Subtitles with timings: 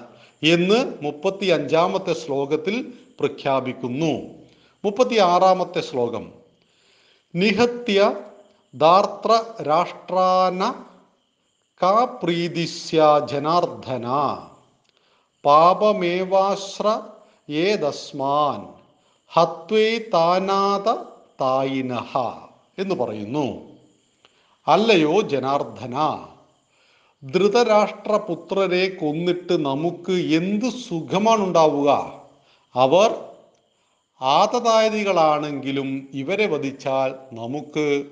[0.43, 4.39] എന്ന് മുപ്പത്തി അഞ്ചാമത്തെ ശ്ലോകത്തിൽ പ്രഖ്യാപിക്കുന്നു.
[4.85, 6.31] മുപ്പത്തി ആറാമത്തെ ശ്ലോകം.
[7.35, 8.15] നിഹത്യ
[8.75, 10.73] ദാർത്ര രാഷ്ട്രാന
[11.83, 14.05] കാ പ്രീതിസ്യ ജനാർദ്ദന.
[15.45, 17.01] പാപമേവാശ്ര
[17.49, 18.78] ഏതസ്മാൻ.
[19.29, 20.93] ഹത്വേ താനാത
[21.41, 22.17] തായിനഹ
[22.77, 23.47] എന്ന് പറയുന്നു.
[24.67, 26.25] അല്ലയോ ജനാർദ്ദന
[27.31, 31.89] ധൃതരാഷ്ട്രപുത്രരെ കൊന്നിട്ട് നമുക്ക് എന്ത് സുഖമാണ് ഉണ്ടാവുക
[32.75, 33.25] അവർ
[34.21, 38.05] ആതതായതികളാണെങ്കിലും ഇവരെ വധിച്ചാൽ നമുക്ക്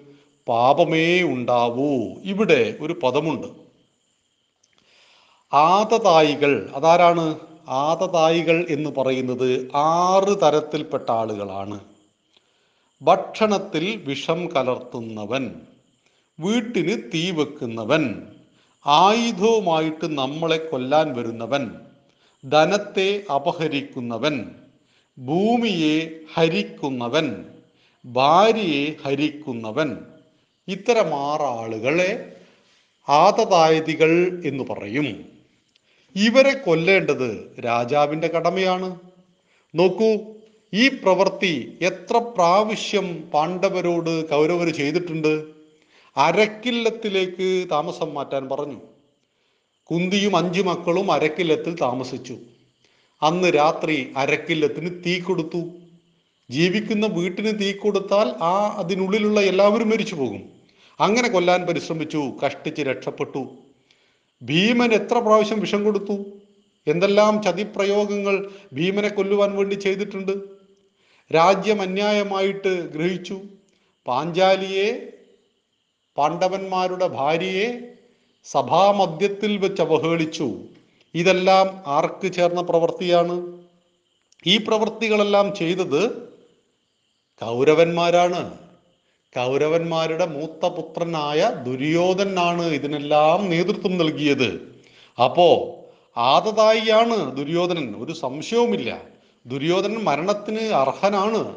[0.47, 1.93] പാപമേ ഉണ്ടാവൂ.
[2.23, 3.47] ഇവിടെ ഒരു പദമുണ്ട്.
[5.53, 7.39] ആതതായികൾ അതാരാണ്?
[7.67, 11.79] ആതതായികൾ എന്ന് പറയുന്നത് ആറ് തരത്തിൽപ്പെട്ട ആളുകളാണ്.
[13.01, 15.55] ഭക്ഷണത്തിൽ വിഷം കലർത്തുന്നവൻ
[16.39, 18.27] വീട്ടിന് തീ വെക്കുന്നവൻ
[18.85, 21.71] ആയുധവുമായിട്ട് നമ്മളെ കൊല്ലാൻ വരുന്നവൻ
[22.49, 24.55] ധനത്തെ അപഹരിക്കുന്നവൻ
[25.19, 27.45] ഭൂമിയെ ഹരിക്കുന്നവൻ
[28.05, 29.97] ഭാര്യയെ ഹരിക്കുന്നവൻ.
[30.67, 32.35] ഇത്തരം ആറാളുകളെ
[33.09, 35.36] ആതതായതികൾ എന്ന് പറയും.
[36.23, 37.29] ഇവരെ കൊല്ലേണ്ടത്
[37.65, 38.99] രാജാവിന്റെ കടമയാണ്.
[39.75, 40.09] നോക്കൂ
[40.73, 45.43] ഈ പ്രവൃത്തി എത്ര പ്രാവശ്യം പാണ്ഡവരോട് കൗരവർ ചെയ്തിട്ടുണ്ട്.
[46.17, 48.79] അരക്കില്ലത്തിലേക്ക് താമസം മാറ്റാൻ പറഞ്ഞു.
[49.89, 52.37] കുന്തിയും അഞ്ചു മക്കളും അരക്കില്ലത്തിൽ താമസിച്ചു.
[53.21, 55.61] അന്ന് രാത്രി അരക്കില്ലത്തിന് തീ കൊടുത്തു.
[56.49, 60.43] ജീവിക്കുന്ന വീട്ടിന് തീ കൊടുത്താൽ ആ അതിനുള്ളിലുള്ള എല്ലാവരും മരിച്ചു പോകും
[60.99, 63.66] അങ്ങനെ കൊല്ലാൻ പരിശ്രമിച്ചു കഷ്ടിച്ച് രക്ഷപ്പെട്ടു.
[64.41, 66.25] ഭീമൻ എത്ര പ്രാവശ്യം വിഷം കൊടുത്തു?
[66.87, 70.31] എന്തെല്ലാം ചതിപ്രയോഗങ്ങൾ ഭീമനെ കൊല്ലുവാൻ വേണ്ടി ചെയ്തിട്ടുണ്ട്?
[71.35, 73.41] രാജ്യം അന്യായമായിട്ട് ഗ്രഹിച്ചു.
[74.07, 75.13] പാഞ്ചാലിയെ
[76.17, 77.95] പാണ്ഡവന്മാരുടെ ഭാര്യയെ
[78.43, 80.57] സഭാമധ്യത്തിൽ വെച്ച് അവഹേളിച്ചു.
[81.13, 83.57] ഇതെല്ലാം ആർക്ക് ചേർന്ന പ്രവൃത്തിയാണ്?
[84.47, 86.31] ഈ പ്രവൃത്തികളെല്ലാം ചെയ്തത്
[87.41, 88.66] കൗരവന്മാരാണ്.
[89.37, 94.49] കൗരവന്മാരുടെ മൂത്ത പുത്രനായ ദുര്യോധനാണ് ഇതിനെല്ലാം നേതൃത്വം നൽകിയത്.
[95.23, 95.49] അപ്പോ
[96.17, 97.95] ആദതായിയാണ് ദുര്യോധനൻ.
[97.97, 99.01] ഒരു സംശയവുമില്ല.
[99.45, 101.55] ദുര്യോധനൻ മരണത്തിന് അർഹനാണ്.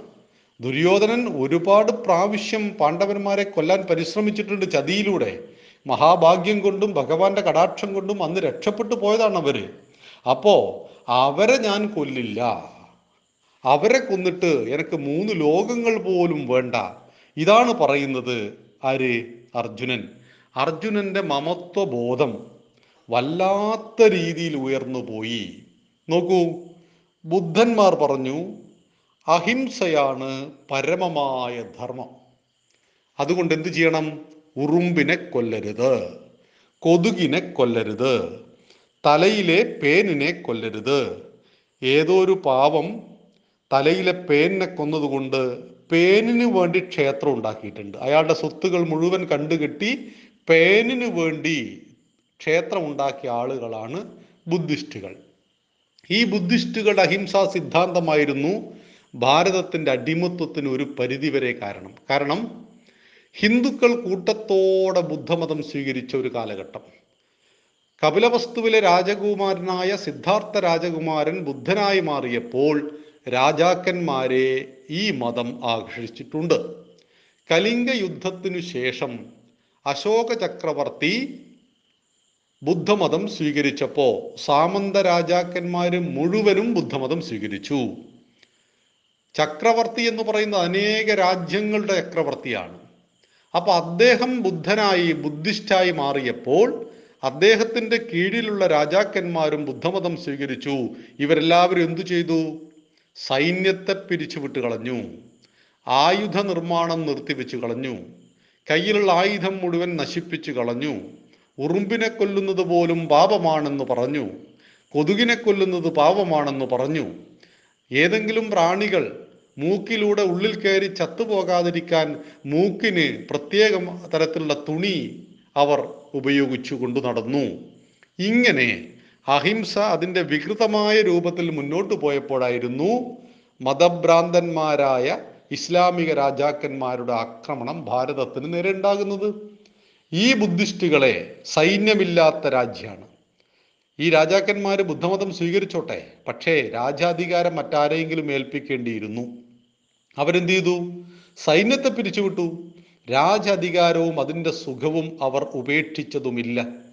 [0.61, 5.39] ദുര്യോധനൻ ഒരുപാട് പ്രാവശ്യം പാണ്ഡവന്മാരെ കൊല്ലാൻ പരിശ്രമിച്ചിട്ടുണ്ട് ചതിയിലൂടെ.
[5.87, 9.69] മഹാഭാഗ്യം കൊണ്ടും ഭഗവാന്റെ കടാക്ഷം കൊണ്ടും അന്ന് രക്ഷപ്പെട്ടു പോയതാണ് അവർ.
[10.31, 10.57] അപ്പോ
[11.09, 12.41] അവരെ ഞാൻ കൊല്ലില്ല.
[13.65, 16.75] അവരെ കൊന്നിട്ട് എനിക്ക് മൂന്ന് ലോകങ്ങൾ പോലും വേണ്ട.
[17.37, 19.25] ഇതാണ് പറയുന്നത് ആര്?
[19.55, 20.09] അർജുനൻ.
[20.57, 22.47] അർജുനന്റെ മമത്വബോധം
[23.11, 25.63] വല്ലാത്ത രീതിയിൽ ഉയർന്നു പോയി.
[26.09, 26.63] നോക്കൂ
[27.25, 28.55] ബുദ്ധന്മാർ പറഞ്ഞു
[29.29, 32.09] അഹിംസയാണ് പരമമായ ധർമ്മം.
[33.21, 34.25] അതുകൊണ്ട് എന്ത് ചെയ്യണം?
[34.57, 36.21] ഉറുമ്പിനെ കൊല്ലരുത്
[36.79, 38.41] കൊതുകിനെ കൊല്ലരുത്
[39.07, 41.31] തലയിലെ പേനിനെ കൊല്ലരുത്.
[41.83, 43.03] ഏതോ ഒരു പാവം
[43.73, 47.99] തലയിലെ പേനിനെ കൊന്നതുകൊണ്ട് പേനിന് വേണ്ടി ക്ഷേത്രം ഉണ്ടാക്കിയിട്ടുണ്ട്.
[47.99, 50.13] അയാളുടെ സ്വത്തുകൾ മുഴുവൻ കണ്ടുകെട്ടി
[50.49, 51.83] പേനിന് വേണ്ടി
[52.41, 54.13] ക്ഷേത്രം ഉണ്ടാക്കിയ ആളുകളാണ്
[54.49, 55.17] ബുദ്ധിസ്റ്റുകൾ.
[56.11, 58.73] ഈ ബുദ്ധിസ്റ്റുകളുടെ അഹിംസാ സിദ്ധാന്തമായിരുന്നു
[59.15, 61.95] ഭാരതത്തിന്റെ അടിമത്വത്തിന് ഒരു പരിധിവരെ കാരണം.
[62.11, 62.67] കാരണം
[63.35, 66.81] ഹിന്ദുക്കൾ കൂട്ടത്തോടെ ബുദ്ധമതം സ്വീകരിച്ച ഒരു കാലഘട്ടം.
[68.07, 76.75] കപിലവസ്തുവിലെ രാജകുമാരനായ സിദ്ധാർത്ഥ രാജകുമാരൻ ബുദ്ധനായി മാറിയപ്പോൾ രാജാക്കന്മാരെ ഈ മതം ആകർഷിച്ചിട്ടുണ്ട്
[77.53, 79.27] കലിംഗ യുദ്ധത്തിനു ശേഷം
[79.87, 81.47] അശോക ചക്രവർത്തി
[82.63, 87.89] ബുദ്ധമതം സ്വീകരിച്ചപ്പോൾ സാമന്ത രാജാക്കന്മാര് മുഴുവനും ബുദ്ധമതം സ്വീകരിച്ചു.
[89.35, 92.79] ചക്രവർത്തി എന്ന് പറയുന്നത് അനേക രാജ്യങ്ങളുടെ ചക്രവർത്തിയാണ്.
[93.57, 96.91] അപ്പൊ അദ്ദേഹം ബുദ്ധനായി ബുദ്ധിസ്റ്റായി മാറിയപ്പോൾ
[97.25, 100.89] അദ്ദേഹത്തിന്റെ കീഴിലുള്ള രാജാക്കന്മാരും ബുദ്ധമതം സ്വീകരിച്ചു.
[101.19, 102.70] ഇവരെല്ലാവരും എന്തു ചെയ്തു?
[103.27, 105.03] സൈന്യത്തെ പിരിച്ചുവിട്ട് കളഞ്ഞു.
[105.89, 107.97] ആയുധ നിർമ്മാണം നിർത്തിവെച്ചു കളഞ്ഞു.
[108.71, 111.01] കയ്യിലുള്ള ആയുധം മുഴുവൻ നശിപ്പിച്ചു കളഞ്ഞു.
[111.59, 114.31] ഉറുമ്പിനെ കൊല്ലുന്നത് പോലും പാപമാണെന്ന് പറഞ്ഞു.
[114.91, 117.15] കൊതുകിനെ കൊല്ലുന്നത് പാപമാണെന്ന് പറഞ്ഞു.
[117.93, 119.27] ഏതെങ്കിലും പ്രാണികൾ
[119.59, 123.73] മൂക്കിലൂടെ ഉള്ളിൽ കയറി ചത്തുപോകാതിരിക്കാൻ മൂക്കിന് പ്രത്യേക
[124.09, 125.81] തരത്തിലുള്ള തുണി അവർ
[126.15, 127.45] ഉപയോഗിച്ചു കൊണ്ടു നടന്നു.
[128.19, 128.95] ഇങ്ങനെ
[129.29, 133.17] അഹിംസ അതിന്റെ വികൃതമായ രൂപത്തിൽ മുന്നോട്ട് പോയപ്പോഴായിരുന്നു
[133.61, 135.19] മതഭ്രാന്തന്മാരായ
[135.51, 139.35] ഇസ്ലാമിക രാജാക്കന്മാരുടെ ആക്രമണം ഭാരതത്തിന് നേരെ ഉണ്ടാകുന്നത്.
[140.13, 143.07] ഈ ബുദ്ധിസ്റ്റുകളെ സൈന്യമില്ലാത്ത രാജ്യമാണ്.
[144.01, 149.23] ഈ രാജാക്കന്മാർ ബുദ്ധമതം സ്വീകരിച്ചോട്ടെ പക്ഷേ രാജാധികാരം മറ്റാരെങ്കിലും ഏൽപ്പിക്കേണ്ടിയിരുന്നു.
[150.19, 150.93] അവരെന്ത് ചെയ്തു?
[151.37, 152.65] സൈന്യത്തെ പിരിച്ചുവിട്ടു.
[153.13, 156.90] രാജാധികാരവും അതിന്റെ സുഖവും അവർ ഉപേക്ഷിച്ചതുമില്ല.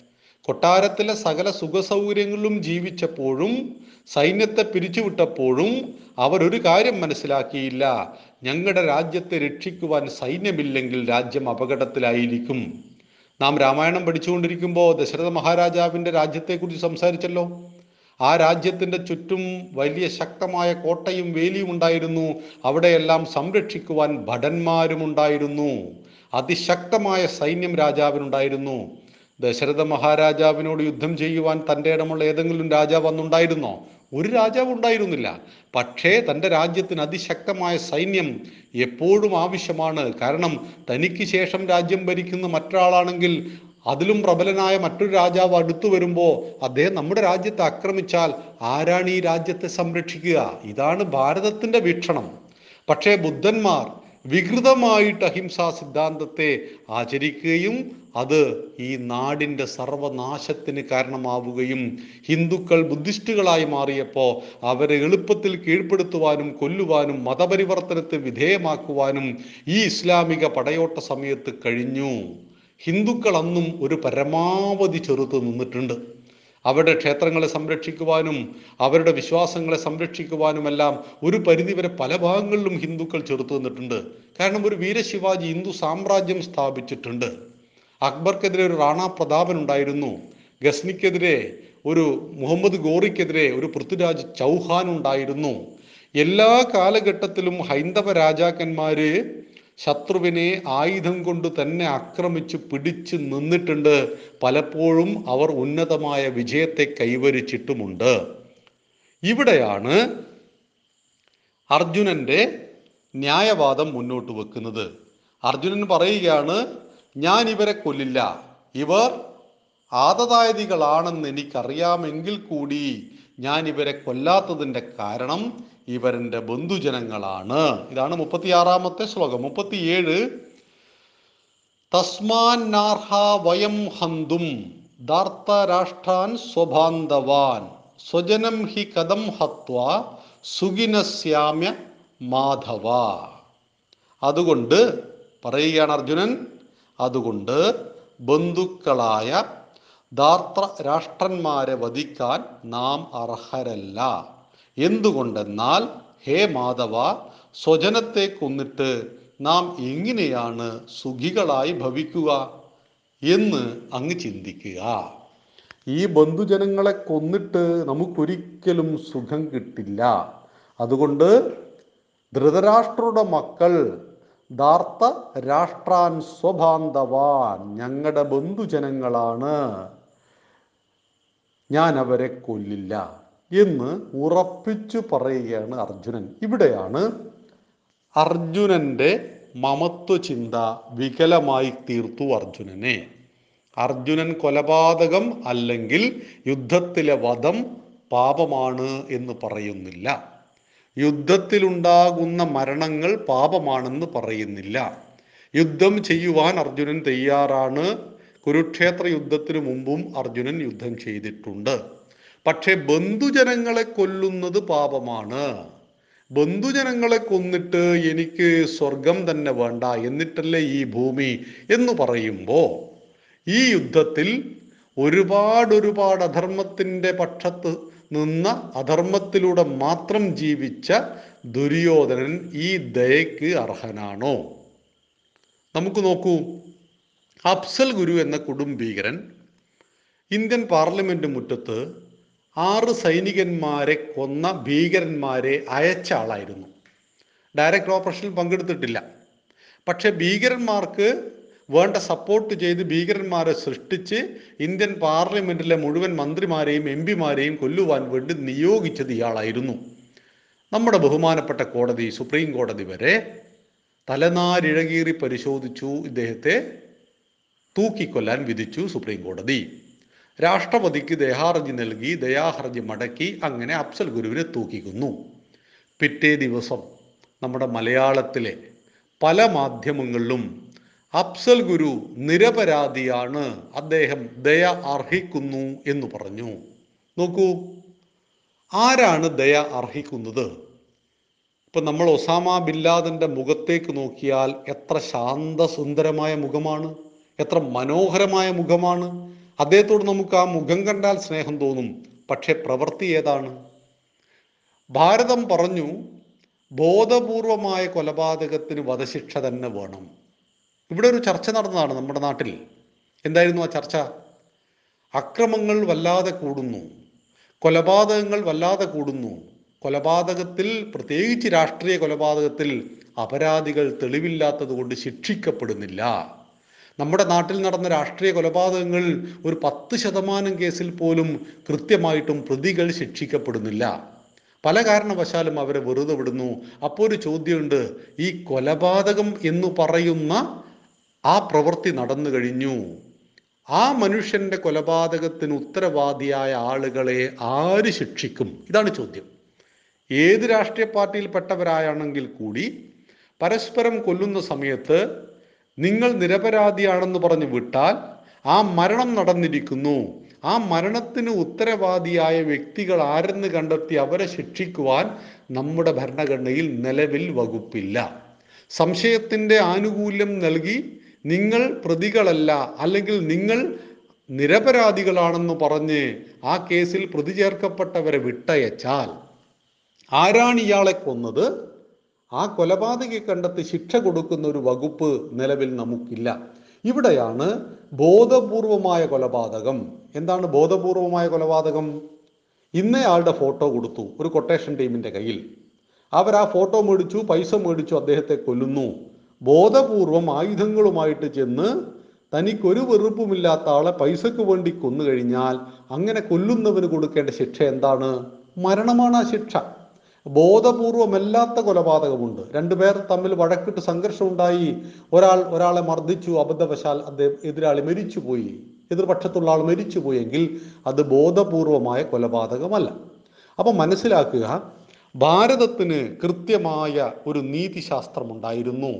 [0.48, 3.76] കൊട്ടാരത്തിലെ സകല സുഖസൗകര്യങ്ങളിലും ജീവിച്ചപ്പോഴും
[4.08, 8.14] സൈന്യത്തെ പിരിച്ചുവിട്ടപ്പോഴും അവരൊരു കാര്യം മനസ്സിലാക്കിയില്ല.
[8.44, 12.84] ഞങ്ങളുടെ രാജ്യത്തെ രക്ഷിക്കുവാൻ സൈന്യമില്ലെങ്കിൽ രാജ്യം അപകടത്തിലായിരിക്കും.
[13.42, 17.72] നാം രാമായണം പഠിച്ചുകൊണ്ടിരിക്കുമ്പോൾ ദശരഥ മഹാരാജാവിന്റെ രാജ്യത്തെക്കുറിച്ച് സംസാരിച്ചല്ലോ.
[18.22, 22.34] ആ രാജ്യത്തിന്റെ ചുറ്റും വലിയ ശക്തമായ കോട്ടയും വേലിയും ഉണ്ടായിരുന്നു.
[22.66, 25.88] അവിടെയെല്ലാം സംരക്ഷിക്കുവാൻ ഭടന്മാരും ഉണ്ടായിരുന്നു
[26.34, 29.07] അതിശക്തമായ സൈന്യം രാജാവിനുണ്ടായിരുന്നു.
[29.40, 33.86] ദശരഥ മഹാരാജാവിനോട് യുദ്ധം ചെയ്യുവാൻ തന്റെ ഇടമുള്ള ഏതെങ്കിലും രാജാവ് അന്നുണ്ടായിരുന്നോ?
[34.14, 35.40] ഒരു രാജാവ് ഉണ്ടായിരുന്നില്ല.
[35.76, 38.42] പക്ഷേ തന്റെ രാജ്യത്തിന് അതിശക്തമായ സൈന്യം
[38.76, 40.14] എപ്പോഴും ആവശ്യമാണ്.
[40.20, 43.52] കാരണം തനിക്ക് ശേഷം രാജ്യം ഭരിക്കുന്ന മറ്റൊരാളാണെങ്കിൽ
[43.88, 50.60] അതിലും പ്രബലനായ മറ്റൊരു രാജാവ് അടുത്തു വരുമ്പോൾ അദ്ദേഹം നമ്മുടെ രാജ്യത്തെ ആക്രമിച്ചാൽ ആരാണ് ഈ രാജ്യത്തെ സംരക്ഷിക്കുക?
[50.64, 52.32] ഇതാണ് ഭാരതത്തിന്റെ വീക്ഷണം.
[52.90, 57.76] പക്ഷേ ബുദ്ധന്മാർ വികൃതമായിട്ട് അഹിംസാ സിദ്ധാന്തത്തെ ആചരിക്കുകയും
[58.16, 64.32] അത് ഈ നാടിന്റെ സർവനാശത്തിന് കാരണമാവുകയും ഹിന്ദുക്കൾ ബുദ്ധിസ്റ്റുകളായി മാറിയപ്പോൾ
[64.66, 72.12] അവരെ എളുപ്പത്തിൽ കീഴ്പ്പെടുത്തുവാനും കൊല്ലുവാനും മതപരിവർത്തനത്തെ വിധേയമാക്കുവാനും ഈ ഇസ്ലാമിക പടയോട്ട സമയത്ത് കഴിഞ്ഞു.
[72.80, 76.17] ഹിന്ദുക്കൾ അന്നും ഒരു പരമാവധി ചെറുത്ത് നിന്നിട്ടുണ്ട്.
[76.70, 78.38] അവരുടെ ക്ഷേത്രങ്ങളെ സംരക്ഷിക്കുവാനും
[78.82, 80.94] അവരുടെ വിശ്വാസങ്ങളെ സംരക്ഷിക്കുവാനുമെല്ലാം
[81.24, 84.00] ഒരു പരിധിവരെ പല ഭാഗങ്ങളിലും ഹിന്ദുക്കൾ ചെറുത്തു നിന്നിട്ടുണ്ട്.
[84.40, 87.30] കാരണം ഒരു വീരശിവാജി ഹിന്ദു സാമ്രാജ്യം സ്ഥാപിച്ചിട്ടുണ്ട്.
[88.02, 90.12] അക്ബർക്കെതിരെ ഒരു റാണാ പ്രതാപൻ ഉണ്ടായിരുന്നു.
[90.64, 95.54] ഗസ്നിക്കെതിരെ ഒരു മുഹമ്മദ് ഗോറിക്കെതിരെ ഒരു പൃഥ്വിരാജ് ചൗഹാൻ ഉണ്ടായിരുന്നു.
[96.16, 99.10] എല്ലാ കാലഘട്ടത്തിലും ഹൈന്ദവ രാജാക്കന്മാര്
[99.78, 104.18] ശത്രുവിനെ ആയുധം കൊണ്ട് തന്നെ ആക്രമിച്ച് പിടിച്ച് നിന്നിട്ടുണ്ട്.
[104.44, 108.28] പലപ്പോഴും അവർ ഉന്നതമായ വിജയത്തെ കൈവരിച്ചിട്ടുമുണ്ട്.
[109.24, 110.24] ഇവിടെയാണ്
[111.72, 112.70] അർജുനന്റെ
[113.16, 114.92] ന്യായവാദം മുന്നോട്ട് വെക്കുന്നത്.
[115.44, 116.68] അർജുനൻ പറയുകയാണ്
[117.18, 118.44] ഞാൻ ഇവരെ കൊല്ലില്ല.
[118.76, 119.22] ഇവർ
[119.94, 127.90] ആതതായതികളാണെന്ന് എനിക്കറിയാമെങ്കിൽ കൂടി ഞാൻ ഇവരെ കൊല്ലാത്തതിന്റെ കാരണം ഇവരെന്റെ ബന്ധുജനങ്ങളാണ്.
[127.90, 129.42] ഇതാണ് മുപ്പത്തിയാറാമത്തെ ശ്ലോകം.
[129.42, 130.30] മുപ്പത്തിയേഴ്
[131.94, 134.46] തസ്മാന്നാർഹ വയം ഹന്തും
[135.00, 137.70] ദാർത്തരാഷ്ട്രാൻ സ്വഭാന്തവാൻ
[138.10, 140.04] സ്വജനം ഹി കഥം ഹത്വ
[140.44, 141.74] സുഖിനസ്യാമ്യ
[142.22, 142.86] മാധവ.
[144.24, 144.80] അതുകൊണ്ട്
[145.46, 146.48] പറയുകയാണ് അർജുനൻ
[147.00, 147.58] അതുകൊണ്ട്
[148.20, 149.44] ബന്ധുക്കളായ
[150.14, 154.00] ധാർത്ര രാഷ്ട്രന്മാരെ വധിക്കാൻ നാം അർഹരല്ല.
[154.78, 155.88] എന്തുകൊണ്ടെന്നാൽ
[156.24, 157.16] ഹേ മാധവ
[157.54, 159.04] സ്വജനത്തെ കൊന്നിട്ട്
[159.42, 162.52] നാം എങ്ങനെയാണ് സുഖികളായി ഭവിക്കുക
[163.24, 165.12] എന്ന് അങ്ങ് ചിന്തിക്കുക.
[165.88, 170.02] ഈ ബന്ധുജനങ്ങളെ കൊന്നിട്ട് നമുക്കൊരിക്കലും സുഖം കിട്ടില്ല.
[170.80, 171.58] അതുകൊണ്ട്
[172.36, 174.04] ധൃതരാഷ്ട്രയുടെ മക്കൾ
[174.52, 179.90] ധാർത്ത രാഷ്ട്രാൻ സ്വഭാന്തവാൻ ഞങ്ങളുടെ ബന്ധുജനങ്ങളാണ്.
[181.72, 186.30] ഞാൻ അവരെ കൊല്ലില്ല എന്ന് ഉറപ്പിച്ചു പറയുകയാണ് അർജുനൻ.
[186.42, 187.12] ഇവിടെയാണ്
[188.18, 190.56] അർജുനന്റെ മമത്വ ചിന്ത
[190.92, 193.08] വികലമായി തീർത്തു അർജുനനെ.
[193.78, 197.78] അർജുനൻ കൊലപാതകം അല്ലെങ്കിൽ യുദ്ധത്തിലെ വധം
[198.12, 200.38] പാപമാണ് എന്ന് പറയുന്നില്ല.
[200.98, 205.04] യുദ്ധത്തിലുണ്ടാകുന്ന മരണങ്ങൾ പാപമാണെന്ന് പറയുന്നില്ല.
[205.56, 208.17] യുദ്ധം ചെയ്യുവാൻ അർജുനൻ തയ്യാറാണ്
[208.48, 211.82] കുരുക്ഷേത്ര യുദ്ധത്തിനു മുമ്പും അർജുനൻ യുദ്ധം ചെയ്തിട്ടുണ്ട്.
[212.48, 215.68] പക്ഷേ ബന്ധുജനങ്ങളെ കൊല്ലുന്നത് പാപമാണ്.
[216.32, 221.40] ബന്ധുജനങ്ങളെ കൊന്നിട്ട് എനിക്ക് സ്വർഗം തന്നെ വേണ്ട എന്നിട്ടല്ലേ ഈ ഭൂമി
[221.74, 222.70] എന്ന് പറയുമ്പോൾ
[223.50, 224.56] ഈ യുദ്ധത്തിൽ
[224.98, 227.78] ഒരുപാട് ഒരുപാട് അധർമ്മത്തിന്റെ പക്ഷത്ത്
[228.12, 230.94] നിന്ന അധർമ്മത്തിലൂടെ മാത്രം ജീവിച്ച
[231.46, 234.36] ദുര്യോധനൻ ഈ ദയക്ക് അർഹനാണോ?
[235.76, 236.67] നമുക്ക് നോക്കൂ.
[237.52, 239.16] അഫ്സൽ ഗുരു എന്ന കുടുംബീകരൻ
[240.32, 241.78] ഇന്ത്യൻ പാർലമെന്റ് മുറ്റത്ത്
[242.58, 246.68] ആറ് സൈനികന്മാരെ കൊന്ന ഭീകരന്മാരെ അയച്ച ആളായിരുന്നു.
[247.58, 249.04] ഡയറക്റ്റ് ഓപ്പറേഷനിൽ പങ്കെടുത്തിട്ടില്ല.
[249.88, 251.08] പക്ഷേ ഭീകരന്മാർക്ക്
[251.70, 254.16] വേണ്ട സപ്പോർട്ട് ചെയ്ത് ഭീകരന്മാരെ സൃഷ്ടിച്ച്
[254.60, 259.74] ഇന്ത്യൻ പാർലമെന്റിലെ മുഴുവൻ മന്ത്രിമാരെയും എം പിമാരെയും കൊല്ലുവാൻ വേണ്ടി നിയോഗിച്ചത് ഇയാളായിരുന്നു.
[260.74, 263.14] നമ്മുടെ ബഹുമാനപ്പെട്ട കോടതി സുപ്രീം കോടതി വരെ
[264.10, 266.87] തലനാരിഴകീറി പരിശോധിച്ചു ഇദ്ദേഹത്തെ.
[267.78, 269.82] തൂക്കിക്കൊല്ലാൻ വിധിച്ചു സുപ്രീം കോടതി.
[270.44, 275.26] രാഷ്ട്രപതിക്ക് ദയാഹർജി നൽകി ദയാഹർജി മടക്കി അങ്ങനെ അഫ്സൽ ഗുരുവിനെ തൂക്കിക്കുന്നു.
[276.00, 276.78] പിറ്റേ ദിവസം
[277.44, 278.58] നമ്മുടെ മലയാളത്തിലെ
[279.24, 280.68] പല മാധ്യമങ്ങളിലും
[281.14, 286.50] അഫ്സൽ ഗുരു നിരപരാധിയാണ് അദ്ദേഹം ദയ അർഹിക്കുന്നു എന്ന് പറഞ്ഞു.
[287.18, 287.66] നോക്കൂ
[288.74, 290.46] ആരാണ് ദയ അർഹിക്കുന്നത്?
[291.68, 297.07] ഇപ്പം നമ്മൾ ഒസാമ ബില്ലാദിന്റെ മുഖത്തേക്ക് നോക്കിയാൽ എത്ര ശാന്തസുന്ദരമായ മുഖമാണ്.
[297.40, 299.36] എത്ര മനോഹരമായ മുഖമാണ്.
[299.60, 302.06] അദ്ദേഹത്തോട് നമുക്ക് ആ മുഖം കണ്ടാൽ സ്നേഹം തോന്നും.
[302.30, 303.66] പക്ഷെ പ്രവൃത്തി ഏതാണ്?
[304.90, 306.04] ഭാരതം പറഞ്ഞു
[306.72, 310.10] ബോധപൂർവമായ കൊലപാതകത്തിന് വധശിക്ഷ തന്നെ വേണം.
[310.92, 312.60] ഇവിടെ ഒരു ചർച്ച നടന്നതാണ് നമ്മുടെ നാട്ടിൽ.
[313.26, 313.96] എന്തായിരുന്നു ആ ചർച്ച?
[315.16, 316.90] അക്രമങ്ങൾ വല്ലാതെ കൂടുന്നു.
[317.60, 319.42] കൊലപാതകങ്ങൾ വല്ലാതെ കൂടുന്നു.
[319.80, 326.37] കൊലപാതകത്തിൽ പ്രത്യേകിച്ച് രാഷ്ട്രീയ കൊലപാതകത്തിൽ അപരാധികൾ തെളിവില്ലാത്തത് കൊണ്ട് ശിക്ഷിക്കപ്പെടുന്നില്ല.
[327.00, 334.14] നമ്മുടെ നാട്ടിൽ നടന്ന രാഷ്ട്രീയ കൊലപാതകങ്ങളിൽ ഒരു പത്ത് ശതമാനം കേസിൽ പോലും കൃത്യമായിട്ടും പ്രതികൾ ശിക്ഷിക്കപ്പെടുന്നില്ല.
[334.66, 336.62] പല കാരണവശാലും അവരെ വെറുതെ വിടുന്നു.
[336.84, 340.64] അപ്പോൾ ഒരു ചോദ്യമുണ്ട് ഈ കൊലപാതകം എന്ന് പറയുന്ന
[341.26, 342.98] ആ പ്രവൃത്തി നടന്നു കഴിഞ്ഞു.
[343.70, 348.64] ആ മനുഷ്യന്റെ കൊലപാതകത്തിന് ഉത്തരവാദിയായ ആളുകളെ ആര് ശിക്ഷിക്കും?
[348.70, 349.24] ഇതാണ് ചോദ്യം.
[350.12, 352.94] ഏത് രാഷ്ട്രീയ പാർട്ടിയിൽപ്പെട്ടവരായാണെങ്കിൽ കൂടി
[353.42, 355.27] പരസ്പരം കൊല്ലുന്ന സമയത്ത്
[355.78, 357.96] നിങ്ങൾ നിരപരാധിയാണെന്ന് പറഞ്ഞ് വിട്ടാൽ
[358.46, 359.98] ആ മരണം നടന്നിരിക്കുന്നു.
[360.44, 365.06] ആ മരണത്തിന് ഉത്തരവാദിയായ വ്യക്തികൾ ആരെന്ന് കണ്ടെത്തി അവരെ ശിക്ഷിക്കുവാൻ
[365.58, 367.98] നമ്മുടെ ഭരണഘടനയിൽ നിലവിൽ വകുപ്പില്ല.
[368.72, 370.78] സംശയത്തിന്റെ ആനുകൂല്യം നൽകി
[371.26, 372.52] നിങ്ങൾ പ്രതികളല്ല
[372.84, 373.60] അല്ലെങ്കിൽ നിങ്ങൾ
[374.30, 376.02] നിരപരാധികളാണെന്ന് പറഞ്ഞ്
[376.46, 379.10] ആ കേസിൽ പ്രതി ചേർക്കപ്പെട്ടവരെ വിട്ടയച്ചാൽ
[380.12, 381.46] ആരാണ് ഇയാളെ കൊന്നത്?
[382.34, 386.42] ആ കൊലപാതകയെ കണ്ടെത്തി ശിക്ഷ കൊടുക്കുന്ന ഒരു വകുപ്പ് നിലവിൽ നമുക്കില്ല.
[386.86, 389.92] ഇവിടെയാണ് ബോധപൂർവമായ കൊലപാതകം.
[390.16, 392.02] എന്താണ് ബോധപൂർവമായ കൊലപാതകം?
[392.74, 395.50] ഇന്നയാളുടെ ഫോട്ടോ കൊടുത്തു ഒരു കൊട്ടേഷൻ ടീമിന്റെ കയ്യിൽ.
[396.14, 398.96] അവർ ആ ഫോട്ടോ മേടിച്ചു പൈസ മേടിച്ചു അദ്ദേഹത്തെ കൊല്ലുന്നു.
[399.42, 401.82] ബോധപൂർവം ആയുധങ്ങളുമായിട്ട് ചെന്ന്
[402.36, 405.60] തനിക്കൊരു വെറുപ്പുമില്ലാത്ത ആളെ പൈസക്ക് വേണ്ടി കൊന്നു കഴിഞ്ഞാൽ
[405.92, 408.26] അങ്ങനെ കൊല്ലുന്നവന് കൊടുക്കേണ്ട ശിക്ഷ എന്താണ്?
[408.58, 409.77] മരണമാണ് ആ ശിക്ഷ.
[410.28, 412.42] ബോധപൂർവമല്ലാത്ത കൊലപാതകമുണ്ട്.
[412.52, 414.76] രണ്ടുപേർ തമ്മിൽ വഴക്കിട്ട് സംഘർഷം ഉണ്ടായി
[415.14, 418.60] ഒരാൾ ഒരാളെ മർദ്ദിച്ചു അബദ്ധവശാൽ അദ്ദേഹം എതിരാളി മരിച്ചുപോയി.
[418.92, 422.94] എതിർപക്ഷത്തുള്ള ആൾ മരിച്ചുപോയെങ്കിൽ അത് ബോധപൂർവമായ കൊലപാതകമല്ല.
[423.60, 424.72] അപ്പൊ മനസ്സിലാക്കുക
[425.16, 428.94] ഭാരതത്തിന് കൃത്യമായ ഒരു നീതിശാസ്ത്രമുണ്ടായിരുന്നു.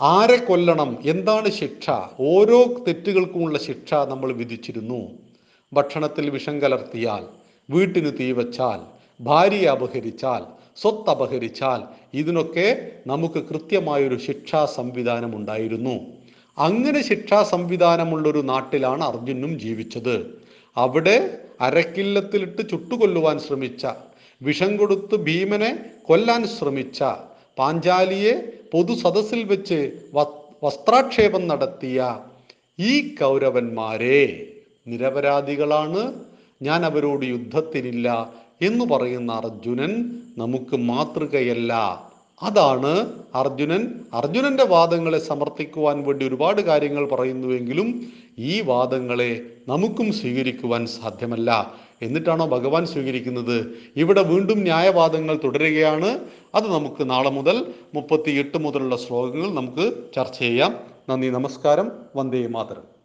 [0.00, 1.90] ആരെ കൊല്ലണം എന്താണ് ശിക്ഷ?
[2.20, 5.08] ഓരോ തെറ്റുകൾക്കുമുള്ള ശിക്ഷ നമ്മൾ വിധിച്ചിരുന്നു.
[5.72, 7.24] ഭക്ഷണത്തിൽ വിഷം കലർത്തിയാൽ
[7.70, 10.42] വീട്ടിന് തീവച്ചാൽ ഭാര്യയെ അപഹരിച്ചാൽ
[10.82, 11.82] സ്വത്ത് അപഹരിച്ചാൽ
[12.14, 15.96] ഇതിനൊക്കെ നമുക്ക് കൃത്യമായൊരു ശിക്ഷാ സംവിധാനം ഉണ്ടായിരുന്നു.
[16.58, 20.16] അങ്ങനെ ശിക്ഷാ സംവിധാനമുള്ളൊരു നാട്ടിലാണ് അർജുനും ജീവിച്ചത്.
[20.76, 23.86] അവിടെ അരക്കില്ലത്തിലിട്ട് ചുട്ടുകൊല്ലുവാൻ ശ്രമിച്ച
[24.42, 25.70] വിഷം കൊടുത്ത് ഭീമനെ
[26.08, 27.04] കൊല്ലാൻ ശ്രമിച്ച
[27.58, 28.34] പാഞ്ചാലിയെ
[28.72, 29.78] പൊതു സദസ്സിൽ വെച്ച്
[30.64, 32.18] വസ്ത്രാക്ഷേപം നടത്തിയ
[32.80, 34.20] ഈ കൗരവന്മാരെ
[34.88, 36.14] നിരപരാധികളാണ്.
[36.62, 41.72] ഞാൻ അവരോട് യുദ്ധത്തിനില്ല എന്ന് പറയുന്ന അർജുനൻ നമുക്ക് മാതൃകയല്ല.
[42.42, 43.88] അതാണ് അർജുനൻ.
[44.12, 51.74] അർജുനന്റെ വാദങ്ങളെ സമർത്ഥിക്കുവാൻ വേണ്ടി ഒരുപാട് കാര്യങ്ങൾ പറയുന്നുവെങ്കിലും ഈ വാദങ്ങളെ നമുക്കും സ്വീകരിക്കുവാൻ സാധ്യമല്ല.
[52.02, 53.78] എന്നിട്ടാണോ ഭഗവാൻ സ്വീകരിക്കുന്നത്?
[53.96, 56.20] ഇവിടെ വീണ്ടും ന്യായവാദങ്ങൾ തുടരുകയാണ്.
[56.54, 60.76] അത് നമുക്ക് നാളെ മുതൽ മുപ്പത്തി എട്ട് മുതലുള്ള ശ്ലോകങ്ങൾ നമുക്ക് ചർച്ച ചെയ്യാം.
[61.08, 61.92] നന്ദി നമസ്കാരം.
[62.16, 62.95] വന്ദേ മാതരം.